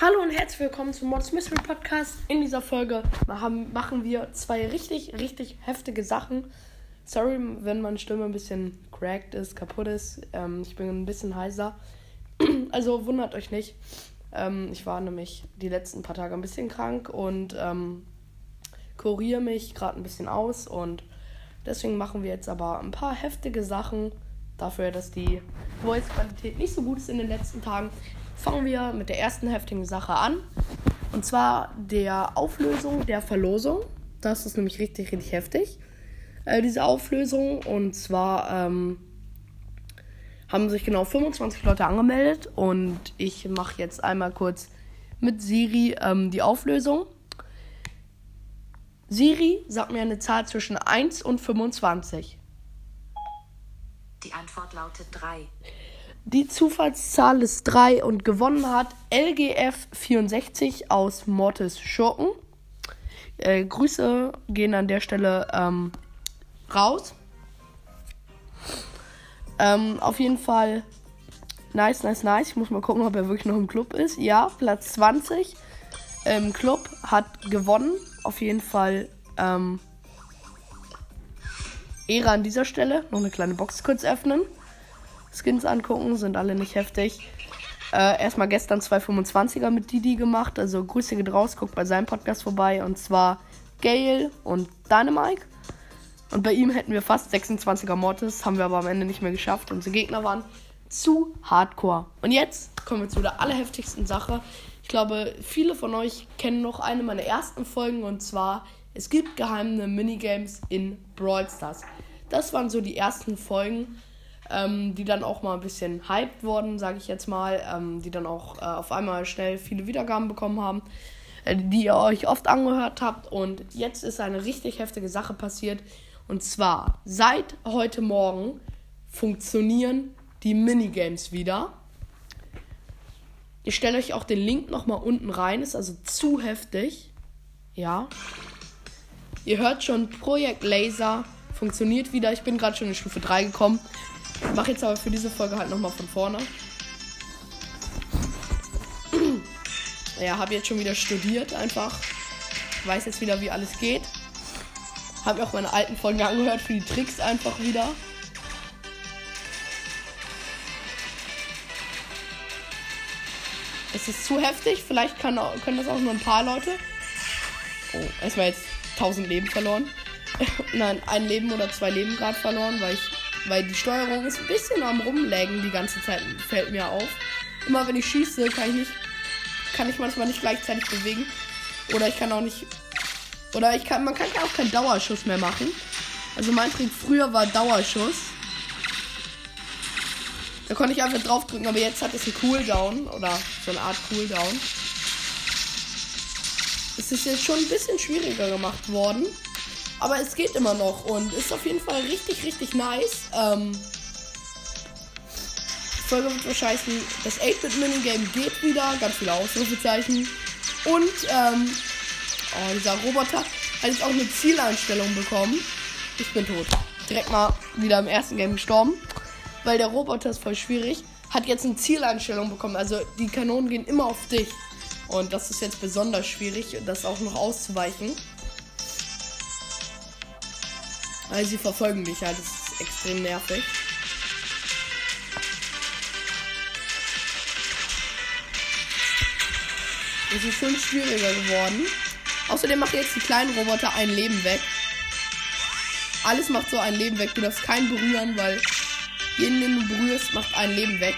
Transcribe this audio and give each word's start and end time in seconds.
Hallo 0.00 0.22
und 0.22 0.30
herzlich 0.30 0.60
willkommen 0.60 0.94
zum 0.94 1.10
Mods 1.10 1.32
Mystery 1.32 1.60
Podcast. 1.62 2.14
In 2.28 2.40
dieser 2.40 2.62
Folge 2.62 3.02
machen, 3.26 4.02
wir 4.02 4.32
zwei 4.32 4.66
richtig, 4.66 5.12
richtig 5.18 5.58
heftige 5.60 6.02
Sachen. 6.02 6.50
Sorry, 7.04 7.38
wenn 7.38 7.82
meine 7.82 7.98
Stimme 7.98 8.24
ein 8.24 8.32
bisschen 8.32 8.78
cracked 8.92 9.34
ist, 9.34 9.56
kaputt 9.56 9.88
ist. 9.88 10.22
Ähm, 10.32 10.62
ich 10.62 10.74
bin 10.74 10.88
ein 10.88 11.04
bisschen 11.04 11.36
heiser. 11.36 11.78
also 12.70 13.04
wundert 13.04 13.34
euch 13.34 13.50
nicht. 13.50 13.74
Ähm, 14.32 14.68
ich 14.72 14.86
war 14.86 15.00
nämlich 15.00 15.44
die 15.56 15.68
letzten 15.68 16.02
paar 16.02 16.14
Tage 16.14 16.34
ein 16.34 16.40
bisschen 16.40 16.68
krank 16.68 17.08
und 17.08 17.56
ähm, 17.58 18.06
kuriere 18.96 19.40
mich 19.40 19.74
gerade 19.74 19.98
ein 19.98 20.02
bisschen 20.02 20.28
aus. 20.28 20.66
Und 20.66 21.02
deswegen 21.66 21.96
machen 21.96 22.22
wir 22.22 22.30
jetzt 22.30 22.48
aber 22.48 22.80
ein 22.80 22.90
paar 22.90 23.14
heftige 23.14 23.62
Sachen. 23.64 24.12
Dafür, 24.56 24.90
dass 24.90 25.10
die 25.10 25.40
Voice-Qualität 25.82 26.58
nicht 26.58 26.74
so 26.74 26.82
gut 26.82 26.98
ist 26.98 27.08
in 27.08 27.18
den 27.18 27.28
letzten 27.28 27.62
Tagen 27.62 27.90
fangen 28.40 28.64
wir 28.64 28.92
mit 28.92 29.08
der 29.08 29.18
ersten 29.18 29.48
heftigen 29.48 29.84
Sache 29.84 30.14
an. 30.14 30.38
Und 31.12 31.24
zwar 31.24 31.74
der 31.76 32.36
Auflösung 32.38 33.04
der 33.06 33.20
Verlosung. 33.20 33.80
Das 34.20 34.46
ist 34.46 34.56
nämlich 34.56 34.78
richtig, 34.78 35.12
richtig 35.12 35.32
heftig. 35.32 35.78
Äh, 36.46 36.62
diese 36.62 36.84
Auflösung. 36.84 37.62
Und 37.64 37.94
zwar 37.94 38.66
ähm, 38.66 38.98
haben 40.50 40.68
sich 40.68 40.84
genau 40.84 41.04
25 41.04 41.62
Leute 41.62 41.86
angemeldet. 41.86 42.48
Und 42.54 42.98
ich 43.16 43.48
mache 43.48 43.74
jetzt 43.78 44.02
einmal 44.02 44.32
kurz 44.32 44.68
mit 45.20 45.40
Siri 45.42 45.96
ähm, 46.00 46.30
die 46.30 46.42
Auflösung. 46.42 47.06
Siri, 49.08 49.64
sag 49.68 49.90
mir 49.90 50.02
eine 50.02 50.18
Zahl 50.18 50.46
zwischen 50.46 50.76
1 50.76 51.22
und 51.22 51.40
25. 51.40 52.38
Die 54.22 54.32
Antwort 54.32 54.72
lautet 54.74 55.06
3. 55.12 55.46
Die 56.26 56.46
Zufallszahl 56.46 57.42
ist 57.42 57.64
3 57.64 58.04
und 58.04 58.24
gewonnen 58.24 58.66
hat 58.66 58.94
LGF64 59.10 60.90
aus 60.90 61.26
Mortis 61.26 61.80
Schurken. 61.80 62.28
Äh, 63.38 63.64
Grüße 63.64 64.32
gehen 64.48 64.74
an 64.74 64.86
der 64.86 65.00
Stelle 65.00 65.48
ähm, 65.52 65.92
raus. 66.72 67.14
Ähm, 69.60 70.00
auf 70.00 70.18
jeden 70.18 70.38
Fall 70.38 70.82
nice, 71.74 72.02
nice, 72.02 72.22
nice. 72.22 72.48
Ich 72.48 72.56
muss 72.56 72.70
mal 72.70 72.80
gucken, 72.80 73.02
ob 73.02 73.14
er 73.14 73.28
wirklich 73.28 73.44
noch 73.44 73.56
im 73.56 73.66
Club 73.66 73.92
ist. 73.92 74.18
Ja, 74.18 74.50
Platz 74.56 74.94
20 74.94 75.54
im 76.24 76.54
Club 76.54 76.88
hat 77.02 77.50
gewonnen. 77.50 77.92
Auf 78.24 78.40
jeden 78.40 78.62
Fall 78.62 79.08
ähm, 79.36 79.78
Ehre 82.08 82.30
an 82.30 82.42
dieser 82.42 82.64
Stelle. 82.64 83.04
Noch 83.10 83.18
eine 83.18 83.30
kleine 83.30 83.52
Box 83.52 83.82
kurz 83.82 84.02
öffnen. 84.02 84.40
Skins 85.30 85.66
angucken, 85.66 86.16
sind 86.16 86.38
alle 86.38 86.54
nicht 86.54 86.74
heftig. 86.74 87.28
Äh, 87.92 88.22
erstmal 88.22 88.48
gestern 88.48 88.80
zwei 88.80 88.96
25er 88.96 89.70
mit 89.70 89.92
Didi 89.92 90.16
gemacht. 90.16 90.58
Also 90.58 90.82
Grüße 90.82 91.16
geht 91.16 91.32
raus, 91.32 91.56
guckt 91.56 91.74
bei 91.74 91.84
seinem 91.84 92.06
Podcast 92.06 92.44
vorbei. 92.44 92.82
Und 92.82 92.96
zwar 92.96 93.40
Gale 93.82 94.30
und 94.42 94.70
Dynamike. 94.90 95.49
Und 96.30 96.42
bei 96.42 96.52
ihm 96.52 96.70
hätten 96.70 96.92
wir 96.92 97.02
fast 97.02 97.32
26er 97.34 97.96
Mortis, 97.96 98.44
haben 98.44 98.56
wir 98.56 98.64
aber 98.64 98.78
am 98.78 98.86
Ende 98.86 99.06
nicht 99.06 99.22
mehr 99.22 99.32
geschafft. 99.32 99.72
Unsere 99.72 99.92
Gegner 99.92 100.22
waren 100.22 100.44
zu 100.88 101.34
hardcore. 101.42 102.06
Und 102.22 102.32
jetzt 102.32 102.84
kommen 102.84 103.02
wir 103.02 103.08
zu 103.08 103.20
der 103.20 103.40
allerheftigsten 103.40 104.06
Sache. 104.06 104.40
Ich 104.82 104.88
glaube, 104.88 105.34
viele 105.42 105.74
von 105.74 105.94
euch 105.94 106.26
kennen 106.38 106.62
noch 106.62 106.80
eine 106.80 107.02
meiner 107.02 107.22
ersten 107.22 107.64
Folgen 107.64 108.02
und 108.02 108.22
zwar, 108.22 108.66
es 108.94 109.08
gibt 109.08 109.36
geheime 109.36 109.86
Minigames 109.86 110.60
in 110.68 110.98
Brawl 111.16 111.48
Stars. 111.48 111.82
Das 112.28 112.52
waren 112.52 112.70
so 112.70 112.80
die 112.80 112.96
ersten 112.96 113.36
Folgen 113.36 113.96
ähm, 114.50 114.94
die 114.94 115.04
dann 115.04 115.22
auch 115.22 115.42
mal 115.42 115.54
ein 115.54 115.60
bisschen 115.60 116.08
hyped 116.08 116.42
wurden, 116.42 116.78
sage 116.78 116.98
ich 116.98 117.08
jetzt 117.08 117.28
mal, 117.28 117.62
ähm, 117.72 118.02
die 118.02 118.10
dann 118.10 118.26
auch 118.26 118.58
äh, 118.58 118.64
auf 118.64 118.92
einmal 118.92 119.24
schnell 119.24 119.58
viele 119.58 119.86
Wiedergaben 119.86 120.28
bekommen 120.28 120.60
haben, 120.60 120.82
äh, 121.44 121.56
die 121.56 121.84
ihr 121.84 121.94
euch 121.94 122.28
oft 122.28 122.48
angehört 122.48 123.00
habt. 123.00 123.30
Und 123.30 123.64
jetzt 123.70 124.02
ist 124.02 124.20
eine 124.20 124.44
richtig 124.44 124.78
heftige 124.78 125.08
Sache 125.08 125.34
passiert. 125.34 125.80
Und 126.30 126.44
zwar, 126.44 127.00
seit 127.04 127.56
heute 127.64 128.00
Morgen 128.00 128.60
funktionieren 129.08 130.14
die 130.44 130.54
Minigames 130.54 131.32
wieder. 131.32 131.72
Ich 133.64 133.74
stelle 133.74 133.98
euch 133.98 134.12
auch 134.12 134.22
den 134.22 134.38
Link 134.38 134.70
nochmal 134.70 135.02
unten 135.02 135.28
rein, 135.30 135.60
ist 135.60 135.74
also 135.74 135.96
zu 136.04 136.40
heftig. 136.40 137.10
Ja. 137.74 138.08
Ihr 139.44 139.58
hört 139.58 139.82
schon, 139.82 140.08
Projekt 140.08 140.62
Laser 140.62 141.24
funktioniert 141.52 142.12
wieder. 142.12 142.32
Ich 142.32 142.42
bin 142.42 142.58
gerade 142.58 142.76
schon 142.76 142.86
in 142.86 142.94
Stufe 142.94 143.18
3 143.18 143.46
gekommen. 143.46 143.80
Mache 144.54 144.70
jetzt 144.70 144.84
aber 144.84 144.96
für 144.96 145.10
diese 145.10 145.30
Folge 145.30 145.58
halt 145.58 145.68
nochmal 145.68 145.90
von 145.90 146.06
vorne. 146.06 146.38
Ja, 150.20 150.38
habe 150.38 150.54
jetzt 150.54 150.68
schon 150.68 150.78
wieder 150.78 150.94
studiert 150.94 151.54
einfach. 151.54 151.98
Weiß 152.84 153.06
jetzt 153.06 153.20
wieder, 153.20 153.40
wie 153.40 153.50
alles 153.50 153.78
geht. 153.80 154.02
Habe 155.24 155.40
mir 155.40 155.46
auch 155.46 155.52
meine 155.52 155.72
alten 155.72 155.96
Folgen 155.96 156.22
angehört 156.22 156.60
für 156.60 156.74
die 156.74 156.80
Tricks 156.80 157.20
einfach 157.20 157.58
wieder. 157.60 157.88
Es 163.92 164.08
ist 164.08 164.26
zu 164.26 164.40
heftig. 164.40 164.82
Vielleicht 164.86 165.18
kann, 165.18 165.38
können 165.64 165.76
das 165.76 165.88
auch 165.88 165.98
nur 165.98 166.12
ein 166.12 166.20
paar 166.20 166.42
Leute. 166.42 166.70
Oh, 167.92 168.04
erstmal 168.22 168.46
jetzt 168.46 168.62
1000 168.94 169.28
Leben 169.28 169.46
verloren. 169.48 169.90
Nein, 170.72 171.02
ein 171.06 171.26
Leben 171.26 171.52
oder 171.52 171.70
zwei 171.70 171.90
Leben 171.90 172.16
gerade 172.16 172.38
verloren, 172.38 172.80
weil 172.80 172.94
ich 172.94 173.10
weil 173.46 173.64
die 173.64 173.74
Steuerung 173.74 174.26
ist 174.26 174.38
ein 174.38 174.46
bisschen 174.46 174.82
am 174.82 175.00
rumlaggen 175.00 175.62
die 175.62 175.70
ganze 175.70 176.02
Zeit, 176.02 176.22
fällt 176.48 176.70
mir 176.70 176.86
auf. 176.88 177.08
Immer 177.66 177.86
wenn 177.86 177.96
ich 177.96 178.06
schieße, 178.06 178.46
kann 178.48 178.70
ich 178.70 178.74
nicht, 178.74 178.90
kann 179.74 179.88
ich 179.88 179.98
manchmal 179.98 180.26
nicht 180.26 180.40
gleichzeitig 180.40 180.88
bewegen. 180.88 181.26
Oder 181.94 182.08
ich 182.08 182.18
kann 182.18 182.32
auch 182.32 182.40
nicht, 182.40 182.66
oder 183.54 183.74
ich 183.74 183.84
kann, 183.84 184.04
man 184.04 184.14
kann 184.14 184.28
ja 184.34 184.42
auch 184.42 184.52
keinen 184.52 184.70
Dauerschuss 184.70 185.26
mehr 185.26 185.38
machen. 185.38 185.68
Also 186.36 186.52
mein 186.52 186.72
Trick 186.72 186.90
früher 186.90 187.32
war 187.32 187.46
Dauerschuss. 187.46 188.16
Da 190.68 190.74
konnte 190.74 190.92
ich 190.92 191.02
einfach 191.02 191.20
draufdrücken, 191.20 191.66
aber 191.66 191.78
jetzt 191.78 192.00
hat 192.00 192.14
es 192.14 192.24
einen 192.24 192.34
Cooldown 192.34 193.06
oder 193.08 193.36
so 193.64 193.72
eine 193.72 193.80
Art 193.80 193.96
Cooldown. 194.08 194.60
Es 196.96 197.10
ist 197.10 197.24
jetzt 197.24 197.42
schon 197.42 197.58
ein 197.58 197.68
bisschen 197.68 197.98
schwieriger 197.98 198.48
gemacht 198.50 198.90
worden. 198.92 199.26
Aber 199.98 200.18
es 200.18 200.34
geht 200.34 200.54
immer 200.54 200.74
noch 200.74 201.04
und 201.04 201.32
ist 201.34 201.52
auf 201.52 201.66
jeden 201.66 201.80
Fall 201.80 202.00
richtig, 202.02 202.42
richtig 202.44 202.74
nice. 202.74 203.22
Ähm, 203.34 203.72
die 205.98 206.08
Folge 206.08 206.30
wird 206.30 206.46
wahrscheinlich 206.46 206.80
das 207.22 207.38
8-Bit-Minigame 207.40 208.24
geht 208.32 208.62
wieder. 208.62 208.96
Ganz 209.00 209.16
viele 209.16 209.32
Ausrufezeichen. 209.34 210.26
Und, 210.84 211.12
ähm, 211.28 211.70
oh, 212.54 212.74
dieser 212.74 212.94
Roboter 212.98 213.38
hat 213.38 213.90
jetzt 213.90 214.02
auch 214.02 214.10
eine 214.10 214.28
Zieleinstellung 214.28 215.14
bekommen. 215.14 215.58
Ich 216.18 216.32
bin 216.32 216.46
tot. 216.46 216.66
Direkt 217.08 217.30
mal 217.30 217.52
wieder 217.76 217.98
im 217.98 218.06
ersten 218.06 218.36
Game 218.36 218.52
gestorben. 218.52 218.94
Weil 219.64 219.78
der 219.78 219.88
Roboter 219.88 220.30
ist 220.30 220.42
voll 220.42 220.54
schwierig. 220.54 221.04
Hat 221.30 221.46
jetzt 221.46 221.64
eine 221.64 221.76
Zieleinstellung 221.76 222.50
bekommen. 222.50 222.76
Also 222.76 223.00
die 223.18 223.28
Kanonen 223.28 223.68
gehen 223.68 223.84
immer 223.84 224.06
auf 224.06 224.28
dich. 224.30 224.48
Und 225.08 225.32
das 225.32 225.50
ist 225.50 225.60
jetzt 225.60 225.80
besonders 225.80 226.26
schwierig, 226.26 226.76
das 226.86 227.04
auch 227.04 227.18
noch 227.20 227.34
auszuweichen. 227.34 228.14
Weil 231.30 231.44
sie 231.44 231.58
verfolgen 231.58 232.04
dich 232.04 232.20
halt. 232.20 232.38
Das 232.38 232.46
ist 232.46 232.80
extrem 232.80 233.22
nervig. 233.22 233.62
Es 240.36 240.44
ist 240.44 240.60
schon 240.60 240.76
schwieriger 240.76 241.32
geworden. 241.34 241.86
Außerdem 242.50 242.78
macht 242.78 242.94
jetzt 242.94 243.14
die 243.14 243.20
kleinen 243.20 243.56
Roboter 243.56 243.94
ein 243.94 244.10
Leben 244.10 244.42
weg. 244.44 244.60
Alles 246.24 246.48
macht 246.48 246.68
so 246.70 246.78
ein 246.78 246.94
Leben 246.94 247.18
weg. 247.18 247.34
Du 247.34 247.40
darfst 247.40 247.62
keinen 247.62 247.88
berühren, 247.88 248.36
weil 248.36 248.60
jeden, 249.38 249.60
den 249.60 249.80
du 249.80 249.88
berührst, 249.88 250.34
macht 250.34 250.54
ein 250.56 250.74
Leben 250.74 251.00
weg. 251.00 251.14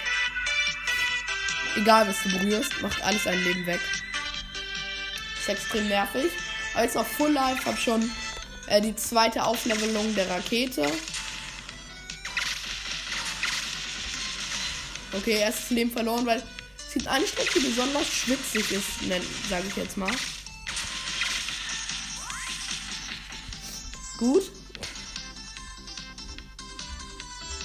Egal, 1.77 2.07
was 2.07 2.23
du 2.23 2.39
berührst, 2.39 2.81
macht 2.83 3.03
alles 3.03 3.27
ein 3.27 3.43
Leben 3.43 3.67
weg. 3.67 3.81
Ist 5.41 5.49
extrem 5.49 5.89
nervig. 5.89 6.31
Aber 6.75 6.85
jetzt 6.85 6.95
noch 6.95 7.07
Full 7.07 7.33
Life, 7.33 7.65
hab 7.65 7.79
schon 7.79 8.11
äh, 8.67 8.81
die 8.81 8.95
zweite 8.95 9.43
Auflevelung 9.43 10.15
der 10.15 10.29
Rakete. 10.29 10.87
Okay, 15.13 15.39
erstes 15.41 15.71
Leben 15.71 15.91
verloren, 15.91 16.25
weil 16.25 16.43
es 16.79 16.95
gibt 16.95 17.09
eine 17.09 17.27
Strecke, 17.27 17.61
die 17.61 17.67
besonders 17.67 18.07
schwitzig 18.07 18.71
ist, 18.73 19.09
sage 19.49 19.65
ich 19.69 19.77
jetzt 19.77 19.97
mal. 19.97 20.13
Gut. 24.23 24.53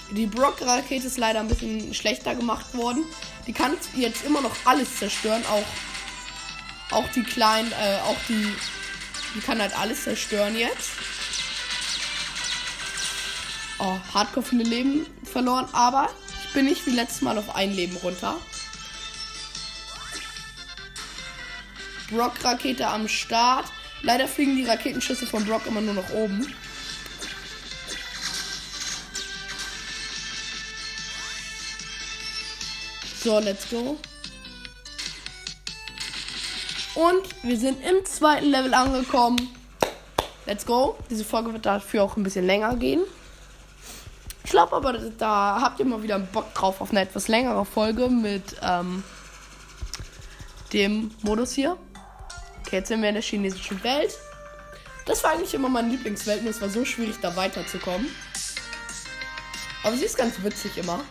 Die 0.10 0.26
Brock-Rakete 0.26 1.06
ist 1.06 1.20
leider 1.20 1.40
ein 1.40 1.48
bisschen 1.48 1.94
schlechter 1.94 2.34
gemacht 2.34 2.74
worden. 2.74 3.04
Die 3.46 3.54
kann 3.54 3.78
jetzt 3.96 4.26
immer 4.26 4.42
noch 4.42 4.56
alles 4.66 4.98
zerstören, 4.98 5.46
auch 5.46 5.64
Auch 6.90 7.08
die 7.10 7.22
kleinen, 7.22 7.72
äh, 7.74 8.00
auch 8.06 8.18
die, 8.28 8.52
die 9.36 9.40
kann 9.42 9.62
halt 9.62 9.78
alles 9.78 10.06
zerstören 10.06 10.58
jetzt. 10.58 10.94
Oh, 13.78 14.00
hardcore 14.12 14.44
viele 14.44 14.64
Leben 14.64 15.06
verloren, 15.24 15.68
aber 15.74 16.10
ich 16.44 16.54
bin 16.54 16.66
nicht 16.66 16.88
wie 16.88 16.92
letztes 16.92 17.22
Mal 17.22 17.38
auf 17.38 17.56
ein 17.56 17.72
Leben 17.72 17.98
runter. 17.98 18.38
Brock-Rakete 22.10 22.88
am 22.88 23.08
Start. 23.08 23.66
Leider 24.02 24.28
fliegen 24.28 24.56
die 24.56 24.66
Raketenschüsse 24.66 25.26
von 25.26 25.46
Brock 25.46 25.66
immer 25.66 25.82
nur 25.82 25.94
nach 25.94 26.10
oben. 26.12 26.54
So, 33.24 33.40
let's 33.40 33.70
go. 33.70 34.00
Und 36.96 37.44
wir 37.44 37.58
sind 37.58 37.84
im 37.86 38.06
zweiten 38.06 38.50
Level 38.50 38.74
angekommen. 38.74 39.50
Let's 40.46 40.66
go. 40.66 40.98
Diese 41.10 41.26
Folge 41.26 41.52
wird 41.52 41.66
dafür 41.66 42.04
auch 42.04 42.16
ein 42.16 42.24
bisschen 42.24 42.46
länger 42.46 42.76
gehen. 42.76 43.02
Ich 44.44 44.52
glaube 44.52 44.78
aber, 44.78 44.94
da 44.94 45.60
habt 45.62 45.80
ihr 45.80 45.86
mal 45.86 46.02
wieder 46.02 46.20
Bock 46.20 46.54
drauf 46.54 46.80
auf 46.80 46.92
eine 46.92 47.02
etwas 47.02 47.28
längere 47.28 47.66
Folge 47.66 48.08
mit 48.08 48.56
ähm, 48.62 49.04
dem 50.72 51.12
Modus 51.22 51.52
hier. 51.52 51.78
Okay, 52.68 52.76
jetzt 52.80 52.90
sind 52.90 53.02
wir 53.02 53.08
in 53.08 53.16
der 53.16 53.24
chinesischen 53.24 53.82
Welt. 53.82 54.14
Das 55.06 55.24
war 55.24 55.32
eigentlich 55.32 55.54
immer 55.54 55.70
meine 55.70 55.88
Lieblingswelt, 55.88 56.42
nur 56.42 56.52
es 56.52 56.60
war 56.60 56.70
so 56.70 56.84
schwierig, 56.84 57.16
da 57.22 57.34
weiterzukommen. 57.34 58.14
Aber 59.84 59.96
sie 59.96 60.04
ist 60.04 60.18
ganz 60.18 60.44
witzig 60.44 60.78
immer. 60.78 61.02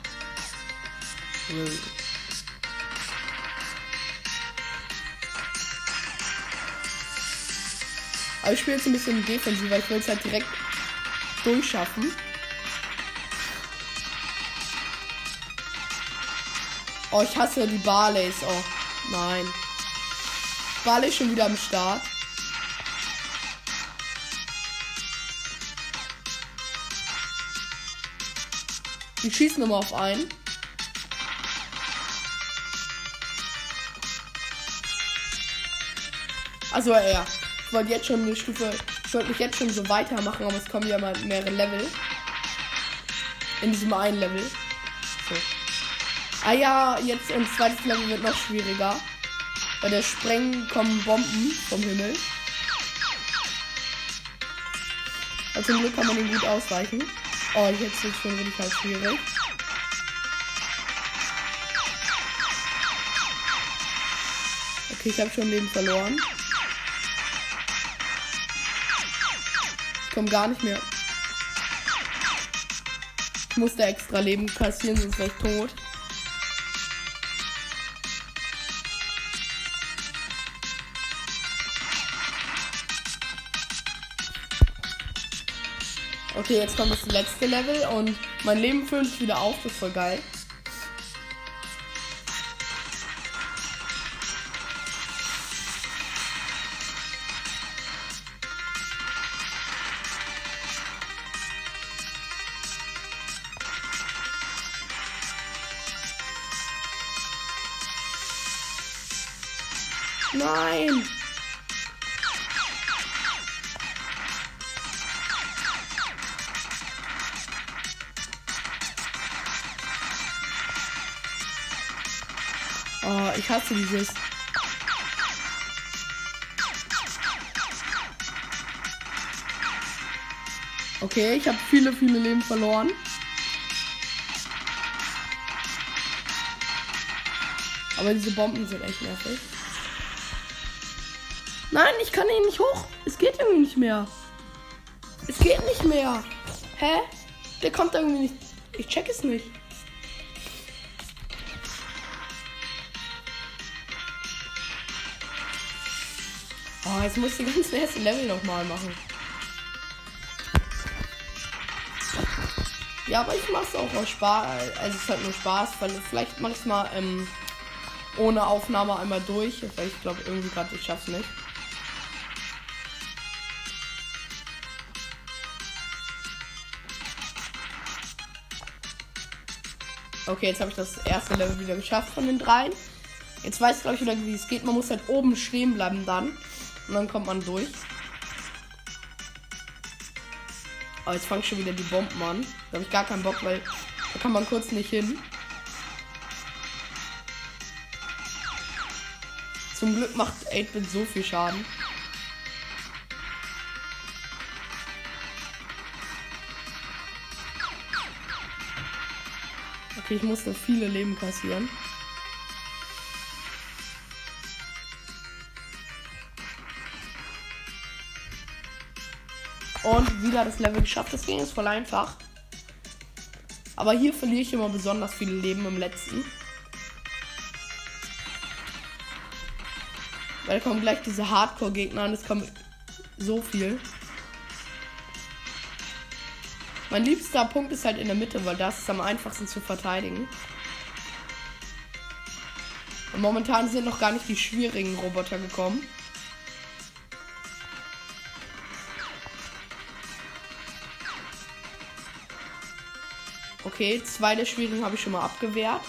Aber 8.43 8.53
ich 8.53 8.61
spiele 8.61 8.77
jetzt 8.77 8.87
ein 8.87 8.93
bisschen 8.93 9.25
defensiv, 9.25 9.71
weil 9.71 9.81
ich 9.81 9.89
will 9.89 9.99
es 9.99 10.09
halt 10.09 10.23
direkt 10.23 10.47
durchschaffen. 11.43 12.13
Oh, 17.13 17.23
ich 17.23 17.35
hasse 17.35 17.67
die 17.67 17.79
Barleys. 17.79 18.35
Oh, 18.43 18.65
nein. 19.11 19.47
Barley 20.87 21.11
schon 21.11 21.33
wieder 21.33 21.47
am 21.47 21.57
Start. 21.57 22.01
Die 29.21 29.33
schießen 29.33 29.65
immer 29.65 29.79
auf 29.79 29.93
einen. 29.93 30.29
Also 36.71 36.93
ja, 36.93 37.27
ich 37.67 37.73
wollte 37.73 37.91
jetzt 37.91 38.07
schon 38.07 38.23
eine 38.23 38.37
Stufe, 38.37 38.73
ich 39.07 39.13
wollte 39.13 39.29
mich 39.31 39.39
jetzt 39.41 39.59
schon 39.59 39.71
so 39.71 39.89
weitermachen, 39.89 40.45
aber 40.45 40.55
es 40.55 40.67
kommen 40.67 40.87
ja 40.87 40.99
mal 40.99 41.19
mehrere 41.25 41.51
Level. 41.51 41.85
In 43.61 43.73
diesem 43.73 43.93
einen 43.93 44.21
Level. 44.21 44.49
So. 45.29 45.35
Ah 46.45 46.53
ja, 46.53 46.97
jetzt 47.01 47.33
ein 47.33 47.45
zweites 47.57 47.85
Level 47.85 48.07
wird 48.09 48.23
noch 48.23 48.37
schwieriger. 48.37 48.95
Bei 49.83 49.89
der 49.89 50.03
Sprengen 50.03 50.69
kommen 50.69 51.03
Bomben 51.05 51.53
vom 51.69 51.81
Himmel. 51.81 52.15
Also 55.55 55.73
zum 55.73 55.81
Glück 55.81 55.95
kann 55.97 56.07
man 56.07 56.19
ihn 56.19 56.33
gut 56.33 56.45
ausweichen. 56.45 57.03
Oh, 57.55 57.69
jetzt 57.69 58.05
ist 58.05 58.05
es 58.05 58.17
schon 58.17 58.37
richtig 58.37 58.59
halt 58.59 58.73
schwierig. 58.73 59.19
Okay, 64.91 65.09
ich 65.09 65.21
habe 65.21 65.31
schon 65.31 65.49
Leben 65.49 65.71
verloren. 65.71 66.21
Ich 70.09 70.15
komme 70.15 70.29
gar 70.29 70.49
nicht 70.49 70.63
mehr. 70.63 70.81
Ich 73.51 73.57
musste 73.57 73.85
extra 73.85 74.21
Leben 74.21 74.47
kassieren, 74.47 75.01
sonst 75.01 75.19
wäre 75.19 75.31
ich 75.31 75.43
tot. 75.43 75.75
Okay, 86.49 86.59
jetzt 86.59 86.77
kommt 86.77 86.93
das 86.93 87.05
letzte 87.07 87.47
Level 87.47 87.85
und 87.97 88.15
mein 88.45 88.61
Leben 88.61 88.87
füllt 88.87 89.07
sich 89.07 89.21
wieder 89.23 89.41
auf. 89.41 89.57
Das 89.65 89.73
ist 89.73 89.79
voll 89.81 89.91
geil. 89.91 90.21
Nein! 110.33 111.16
Ich 123.47 123.51
hasse 123.51 123.75
dieses. 123.75 124.09
Okay, 131.01 131.35
ich 131.35 131.47
habe 131.47 131.59
viele, 131.71 131.93
viele 131.93 132.19
Leben 132.19 132.43
verloren. 132.43 132.91
Aber 137.99 138.13
diese 138.13 138.33
Bomben 138.33 138.67
sind 138.67 138.83
echt 138.83 139.01
nervig. 139.03 139.39
Nein, 141.71 141.95
ich 142.03 142.11
kann 142.11 142.27
ihn 142.29 142.47
nicht 142.47 142.59
hoch. 142.59 142.85
Es 143.05 143.17
geht 143.17 143.39
irgendwie 143.39 143.61
nicht 143.61 143.77
mehr. 143.77 144.09
Es 145.29 145.39
geht 145.39 145.65
nicht 145.67 145.85
mehr. 145.85 146.25
Hä? 146.79 146.99
Der 147.63 147.71
kommt 147.71 147.95
irgendwie 147.95 148.23
nicht. 148.23 148.35
Ich 148.77 148.89
check 148.89 149.09
es 149.09 149.23
nicht. 149.23 149.47
Jetzt 157.07 157.19
muss 157.19 157.39
ich 157.39 157.47
die 157.47 157.53
ganzen 157.53 157.75
erste 157.77 158.01
Level 158.01 158.27
nochmal 158.27 158.65
machen. 158.65 158.93
Ja, 163.07 163.21
aber 163.21 163.37
ich 163.37 163.49
mach's 163.53 163.77
auch 163.77 163.95
aus 163.95 164.09
Spaß. 164.09 164.77
Also 164.79 164.97
es 164.97 165.03
ist 165.03 165.09
halt 165.09 165.23
nur 165.23 165.33
Spaß, 165.33 165.71
weil 165.79 165.91
vielleicht 166.11 166.41
mach 166.41 166.51
ich's 166.51 166.65
mal 166.65 166.91
ähm, 166.97 167.29
ohne 168.19 168.45
Aufnahme 168.45 168.99
einmal 168.99 169.21
durch. 169.29 169.63
Weil 169.77 169.87
ich 169.87 170.03
glaube 170.03 170.21
irgendwie 170.27 170.49
gerade 170.49 170.75
ich 170.75 170.85
schaff's 170.85 171.07
nicht. 171.07 171.25
Okay, 180.27 180.47
jetzt 180.47 180.61
habe 180.61 180.71
ich 180.71 180.77
das 180.77 180.99
erste 181.05 181.35
Level 181.35 181.61
wieder 181.61 181.77
geschafft 181.77 182.13
von 182.13 182.27
den 182.27 182.41
dreien. 182.41 182.73
Jetzt 183.45 183.61
weiß 183.61 183.77
ich, 183.77 183.83
glaube 183.83 183.95
ich, 183.95 184.01
wieder, 184.03 184.17
wie 184.17 184.35
es 184.35 184.49
geht. 184.49 184.65
Man 184.65 184.75
muss 184.75 184.91
halt 184.91 185.09
oben 185.09 185.37
stehen 185.37 185.75
bleiben 185.75 186.05
dann. 186.05 186.37
Und 186.89 186.95
dann 186.95 187.09
kommt 187.09 187.27
man 187.27 187.45
durch. 187.45 187.69
Aber 191.05 191.15
jetzt 191.15 191.27
fangen 191.27 191.43
schon 191.43 191.59
wieder 191.59 191.73
die 191.73 191.83
Bomben 191.85 192.23
an. 192.23 192.43
Da 192.71 192.79
habe 192.79 192.85
ich 192.85 192.91
gar 192.91 193.05
keinen 193.05 193.23
Bock, 193.23 193.43
weil 193.45 193.61
da 194.13 194.19
kann 194.19 194.33
man 194.33 194.47
kurz 194.47 194.73
nicht 194.73 194.91
hin. 194.91 195.19
Zum 199.75 199.95
Glück 199.95 200.17
macht 200.17 200.35
8-Bit 200.53 200.91
so 200.91 201.05
viel 201.05 201.23
Schaden. 201.23 201.65
Okay, 209.99 210.15
ich 210.15 210.23
musste 210.23 210.55
viele 210.55 210.89
Leben 210.89 211.19
kassieren. 211.19 211.69
Und 219.83 220.23
wieder 220.23 220.45
das 220.45 220.59
Level 220.59 220.81
geschafft. 220.81 221.13
Das 221.13 221.27
ging 221.27 221.39
jetzt 221.39 221.53
voll 221.53 221.67
einfach. 221.67 222.17
Aber 223.77 223.93
hier 223.93 224.13
verliere 224.13 224.41
ich 224.41 224.53
immer 224.53 224.69
besonders 224.69 225.15
viele 225.15 225.33
Leben 225.33 225.67
im 225.67 225.79
letzten. 225.79 226.25
Weil 230.47 230.59
da 230.59 230.65
kommen 230.65 230.81
gleich 230.81 231.03
diese 231.05 231.29
Hardcore-Gegner 231.29 232.05
und 232.05 232.13
es 232.13 232.25
kommt 232.25 232.51
so 233.19 233.43
viel. 233.43 233.79
Mein 236.91 237.05
liebster 237.05 237.45
Punkt 237.47 237.73
ist 237.73 237.85
halt 237.85 237.99
in 237.99 238.07
der 238.07 238.15
Mitte, 238.15 238.45
weil 238.45 238.57
das 238.57 238.79
ist 238.79 238.91
am 238.91 239.01
einfachsten 239.01 239.47
zu 239.47 239.61
verteidigen. 239.61 240.29
Und 243.13 243.21
momentan 243.21 243.69
sind 243.69 243.85
noch 243.85 243.99
gar 243.99 244.13
nicht 244.13 244.29
die 244.29 244.37
schwierigen 244.37 244.95
Roboter 244.97 245.39
gekommen. 245.39 245.83
Okay, 253.77 254.03
zwei 254.03 254.35
der 254.35 254.47
schwierigen 254.47 254.83
habe 254.83 254.95
ich 254.95 255.03
schon 255.03 255.13
mal 255.13 255.21
abgewehrt. 255.21 255.83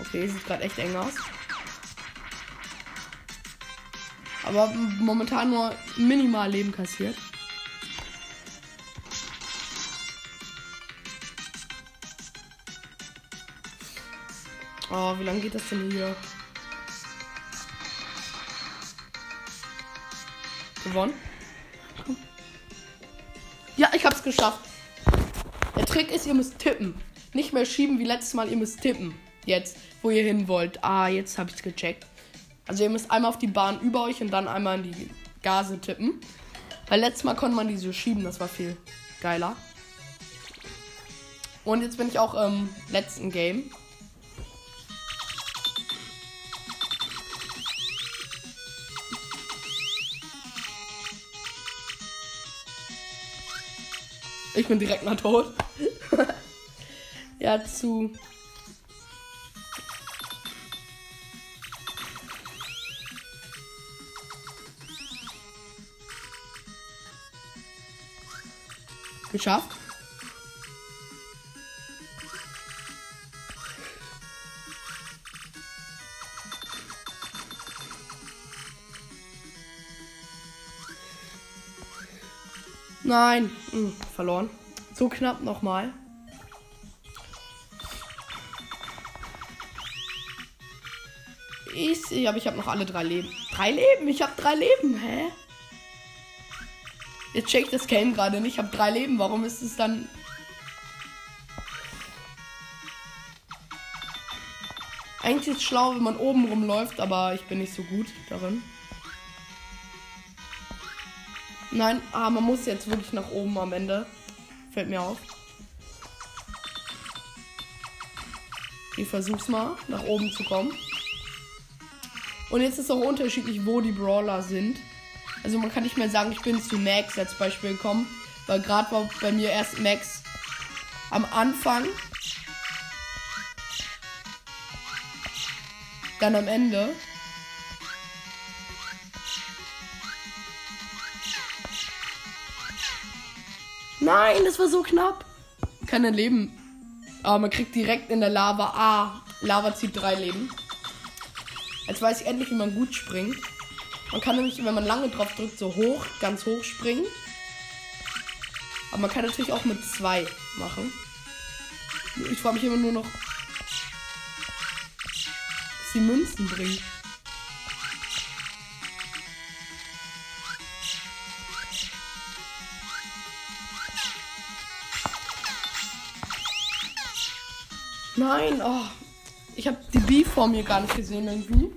Okay, 0.00 0.26
sieht 0.26 0.44
gerade 0.44 0.64
echt 0.64 0.76
eng 0.78 0.96
aus. 0.96 1.12
Aber 4.42 4.72
momentan 4.74 5.50
nur 5.50 5.72
minimal 5.98 6.50
Leben 6.50 6.72
kassiert. 6.72 7.16
Oh, 14.90 15.16
wie 15.16 15.22
lange 15.22 15.38
geht 15.38 15.54
das 15.54 15.68
denn 15.68 15.92
hier? 15.92 16.16
Gewonnen? 20.94 21.14
Ja, 23.76 23.90
ich 23.96 24.04
hab's 24.04 24.22
geschafft. 24.22 24.60
Der 25.74 25.84
Trick 25.86 26.12
ist, 26.12 26.24
ihr 26.24 26.34
müsst 26.34 26.60
tippen. 26.60 26.94
Nicht 27.32 27.52
mehr 27.52 27.66
schieben 27.66 27.98
wie 27.98 28.04
letztes 28.04 28.34
Mal, 28.34 28.48
ihr 28.48 28.56
müsst 28.56 28.80
tippen. 28.80 29.12
Jetzt, 29.44 29.76
wo 30.02 30.10
ihr 30.10 30.22
hin 30.22 30.46
wollt. 30.46 30.84
Ah, 30.84 31.08
jetzt 31.08 31.36
hab 31.36 31.50
ich's 31.50 31.64
gecheckt. 31.64 32.06
Also 32.68 32.84
ihr 32.84 32.90
müsst 32.90 33.10
einmal 33.10 33.30
auf 33.30 33.38
die 33.38 33.48
Bahn 33.48 33.80
über 33.80 34.04
euch 34.04 34.20
und 34.20 34.30
dann 34.30 34.46
einmal 34.46 34.76
in 34.78 34.92
die 34.92 35.10
Gase 35.42 35.80
tippen. 35.80 36.20
Weil 36.86 37.00
letztes 37.00 37.24
Mal 37.24 37.34
konnte 37.34 37.56
man 37.56 37.66
die 37.66 37.76
so 37.76 37.92
schieben, 37.92 38.22
das 38.22 38.38
war 38.38 38.46
viel 38.46 38.76
geiler. 39.20 39.56
Und 41.64 41.82
jetzt 41.82 41.98
bin 41.98 42.06
ich 42.06 42.20
auch 42.20 42.34
im 42.34 42.68
letzten 42.90 43.32
Game. 43.32 43.68
Ich 54.54 54.68
bin 54.68 54.78
direkt 54.78 55.04
mal 55.04 55.16
tot. 55.16 55.52
ja, 57.40 57.64
zu. 57.64 58.12
Geschafft. 69.32 69.83
Nein, 83.14 83.48
hm, 83.70 83.92
verloren. 84.16 84.50
So 84.92 85.08
knapp 85.08 85.40
nochmal. 85.40 85.92
Ich 91.76 92.02
sehe, 92.02 92.28
aber 92.28 92.38
ich 92.38 92.48
habe 92.48 92.56
noch 92.56 92.66
alle 92.66 92.84
drei 92.84 93.04
Leben. 93.04 93.32
Drei 93.54 93.70
Leben? 93.70 94.08
Ich 94.08 94.20
habe 94.20 94.32
drei 94.36 94.56
Leben, 94.56 94.96
hä? 94.96 95.26
Jetzt 97.34 97.50
checkt 97.50 97.72
das 97.72 97.86
Game 97.86 98.14
gerade 98.14 98.40
nicht. 98.40 98.54
Ich 98.54 98.58
habe 98.58 98.76
drei 98.76 98.90
Leben. 98.90 99.16
Warum 99.20 99.44
ist 99.44 99.62
es 99.62 99.76
dann. 99.76 100.08
Eigentlich 105.22 105.46
ist 105.46 105.58
es 105.58 105.62
schlau, 105.62 105.94
wenn 105.94 106.02
man 106.02 106.16
oben 106.16 106.48
rumläuft, 106.48 106.98
aber 106.98 107.32
ich 107.32 107.42
bin 107.42 107.60
nicht 107.60 107.74
so 107.74 107.84
gut 107.84 108.08
darin. 108.28 108.60
Nein, 111.74 112.00
ah, 112.12 112.30
man 112.30 112.44
muss 112.44 112.66
jetzt 112.66 112.88
wirklich 112.88 113.12
nach 113.12 113.32
oben 113.32 113.58
am 113.58 113.72
Ende. 113.72 114.06
Fällt 114.72 114.88
mir 114.88 115.00
auf. 115.00 115.18
Ich 118.96 119.08
versuch's 119.08 119.48
mal, 119.48 119.76
nach 119.88 120.04
oben 120.04 120.30
zu 120.30 120.44
kommen. 120.44 120.72
Und 122.50 122.60
jetzt 122.60 122.78
ist 122.78 122.92
auch 122.92 123.00
unterschiedlich, 123.00 123.66
wo 123.66 123.80
die 123.80 123.90
Brawler 123.90 124.40
sind. 124.40 124.78
Also 125.42 125.58
man 125.58 125.72
kann 125.72 125.82
nicht 125.82 125.96
mehr 125.96 126.08
sagen, 126.08 126.30
ich 126.30 126.42
bin 126.42 126.62
zu 126.62 126.78
Max 126.78 127.18
als 127.18 127.34
Beispiel 127.34 127.72
gekommen. 127.72 128.06
Weil 128.46 128.60
gerade 128.60 128.92
war 128.92 129.10
bei 129.20 129.32
mir 129.32 129.50
erst 129.50 129.80
Max 129.80 130.22
am 131.10 131.24
Anfang. 131.24 131.86
Dann 136.20 136.36
am 136.36 136.46
Ende. 136.46 136.94
Nein, 144.04 144.44
das 144.44 144.58
war 144.58 144.68
so 144.68 144.82
knapp. 144.82 145.24
Keine 145.86 146.10
Leben. 146.10 146.52
Aber 147.22 147.38
man 147.38 147.48
kriegt 147.48 147.74
direkt 147.74 148.10
in 148.10 148.20
der 148.20 148.28
Lava. 148.28 148.74
Ah, 148.76 149.22
Lava 149.40 149.74
zieht 149.74 149.96
drei 149.96 150.14
Leben. 150.14 150.50
Jetzt 151.88 152.02
weiß 152.02 152.20
ich 152.20 152.26
endlich, 152.26 152.50
wie 152.50 152.54
man 152.54 152.74
gut 152.74 152.94
springt. 152.94 153.38
Man 154.12 154.20
kann 154.20 154.36
nämlich, 154.36 154.62
wenn 154.62 154.74
man 154.74 154.84
lange 154.84 155.08
drauf 155.08 155.34
drückt, 155.34 155.58
so 155.58 155.74
hoch, 155.74 156.04
ganz 156.20 156.44
hoch 156.44 156.62
springen. 156.62 157.06
Aber 158.92 159.00
man 159.00 159.10
kann 159.10 159.24
natürlich 159.24 159.52
auch 159.52 159.64
mit 159.64 159.82
zwei 159.82 160.26
machen. 160.58 160.92
Ich 162.30 162.38
frage 162.38 162.56
mich 162.56 162.64
immer 162.64 162.76
nur 162.76 162.92
noch, 162.92 163.06
dass 163.06 163.12
die 165.94 166.00
Münzen 166.00 166.46
bringen. 166.46 166.78
Nein, 178.16 178.62
oh. 178.62 178.82
Ich 179.56 179.66
habe 179.66 179.78
die 179.92 179.98
B 179.98 180.24
vor 180.24 180.48
mir 180.48 180.62
gar 180.62 180.80
nicht 180.80 180.96
gesehen 180.96 181.28
irgendwie. 181.28 181.70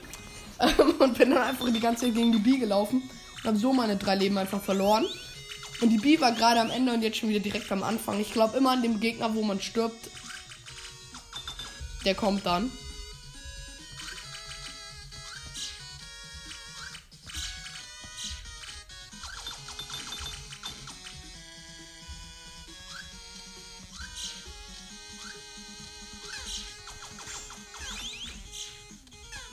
und 1.00 1.17
bin 1.17 1.29
dann 1.29 1.44
einfach 1.44 1.72
die 1.72 1.79
ganze 1.79 2.06
Zeit 2.06 2.15
gegen 2.15 2.32
die 2.32 2.39
B 2.39 2.58
gelaufen 2.58 3.03
und 3.38 3.44
habe 3.44 3.58
so 3.58 3.74
meine 3.74 3.98
drei 3.98 4.15
Leben 4.15 4.38
einfach 4.38 4.62
verloren. 4.62 5.06
Und 5.82 5.89
die 5.89 5.98
B 5.98 6.20
war 6.20 6.32
gerade 6.32 6.60
am 6.60 6.72
Ende 6.72 6.94
und 6.94 7.03
jetzt 7.03 7.17
schon 7.17 7.29
wieder 7.29 7.39
direkt 7.39 7.72
am 7.72 7.84
Anfang. 7.84 8.20
Ich 8.20 8.34
glaube 8.34 8.58
immer 8.58 8.72
an 8.72 8.82
dem 8.82 9.00
Gegner, 9.00 9.36
wo 9.36 9.44
man 9.44 9.62
stirbt. 9.62 10.10
Der 12.06 12.15
kommt 12.15 12.46
dann. 12.46 12.72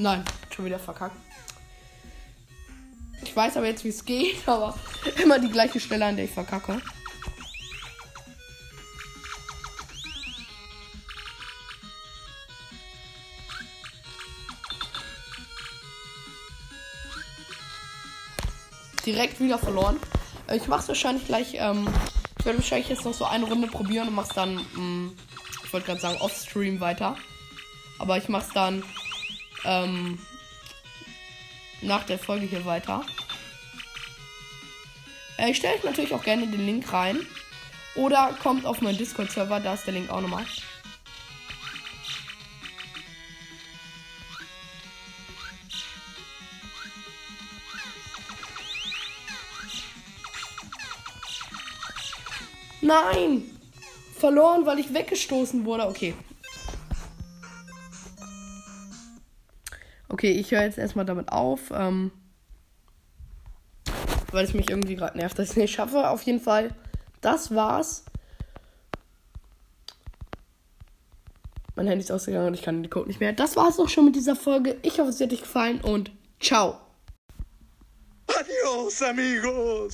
Nein, 0.04 0.22
schon 0.54 0.66
wieder 0.66 0.78
verkackt. 0.78 1.16
Ich 3.22 3.34
weiß 3.34 3.56
aber 3.56 3.68
jetzt, 3.68 3.84
wie 3.84 3.88
es 3.88 4.04
geht, 4.04 4.36
aber 4.46 4.78
immer 5.22 5.38
die 5.38 5.48
gleiche 5.48 5.80
Stelle, 5.80 6.04
an 6.04 6.16
der 6.16 6.26
ich 6.26 6.30
verkacke. 6.30 6.78
Direkt 19.06 19.40
wieder 19.40 19.58
verloren. 19.58 19.98
Äh, 20.48 20.58
ich 20.58 20.68
mach's 20.68 20.86
wahrscheinlich 20.86 21.24
gleich, 21.24 21.54
ähm, 21.54 21.88
ich 22.38 22.44
werde 22.44 22.58
wahrscheinlich 22.58 22.90
jetzt 22.90 23.06
noch 23.06 23.14
so 23.14 23.24
eine 23.24 23.46
Runde 23.46 23.68
probieren 23.68 24.08
und 24.08 24.16
mach's 24.16 24.34
dann, 24.34 24.56
mh, 24.56 24.80
mm, 24.82 25.16
ich 25.64 25.72
wollte 25.72 25.86
gerade 25.86 26.00
sagen, 26.02 26.20
off-stream 26.20 26.80
weiter. 26.80 27.16
Aber 27.98 28.18
ich 28.18 28.28
mach's 28.28 28.50
dann 28.52 28.84
ähm, 29.64 30.18
nach 31.82 32.04
der 32.04 32.18
Folge 32.18 32.46
hier 32.46 32.64
weiter. 32.64 33.04
Äh, 35.38 35.50
ich 35.50 35.56
stelle 35.56 35.74
euch 35.74 35.84
natürlich 35.84 36.14
auch 36.14 36.22
gerne 36.22 36.46
den 36.46 36.66
Link 36.66 36.92
rein. 36.92 37.26
Oder 37.94 38.36
kommt 38.42 38.66
auf 38.66 38.80
meinen 38.80 38.98
Discord-Server, 38.98 39.60
da 39.60 39.74
ist 39.74 39.86
der 39.86 39.94
Link 39.94 40.10
auch 40.10 40.20
nochmal. 40.20 40.44
Nein! 52.80 53.50
Verloren, 54.18 54.66
weil 54.66 54.78
ich 54.78 54.92
weggestoßen 54.92 55.64
wurde. 55.64 55.86
Okay, 55.86 56.14
Okay, 60.14 60.30
ich 60.30 60.52
höre 60.52 60.62
jetzt 60.62 60.78
erstmal 60.78 61.04
damit 61.04 61.32
auf, 61.32 61.72
ähm, 61.74 62.12
weil 64.30 64.44
es 64.44 64.54
mich 64.54 64.70
irgendwie 64.70 64.94
gerade 64.94 65.18
nervt, 65.18 65.36
dass 65.36 65.46
ich 65.46 65.50
es 65.50 65.56
nicht 65.56 65.74
schaffe. 65.74 66.08
Auf 66.08 66.22
jeden 66.22 66.38
Fall 66.38 66.72
das 67.20 67.52
war's. 67.52 68.04
Mein 71.74 71.88
Handy 71.88 72.04
ist 72.04 72.12
ausgegangen 72.12 72.46
und 72.46 72.54
ich 72.54 72.62
kann 72.62 72.80
den 72.80 72.90
Code 72.90 73.08
nicht 73.08 73.18
mehr. 73.18 73.32
Das 73.32 73.56
war's 73.56 73.80
auch 73.80 73.88
schon 73.88 74.04
mit 74.04 74.14
dieser 74.14 74.36
Folge. 74.36 74.76
Ich 74.82 75.00
hoffe, 75.00 75.10
es 75.10 75.20
hat 75.20 75.32
euch 75.32 75.40
gefallen 75.40 75.80
und 75.80 76.12
ciao. 76.38 76.78
Adios, 78.28 79.02
amigos. 79.02 79.92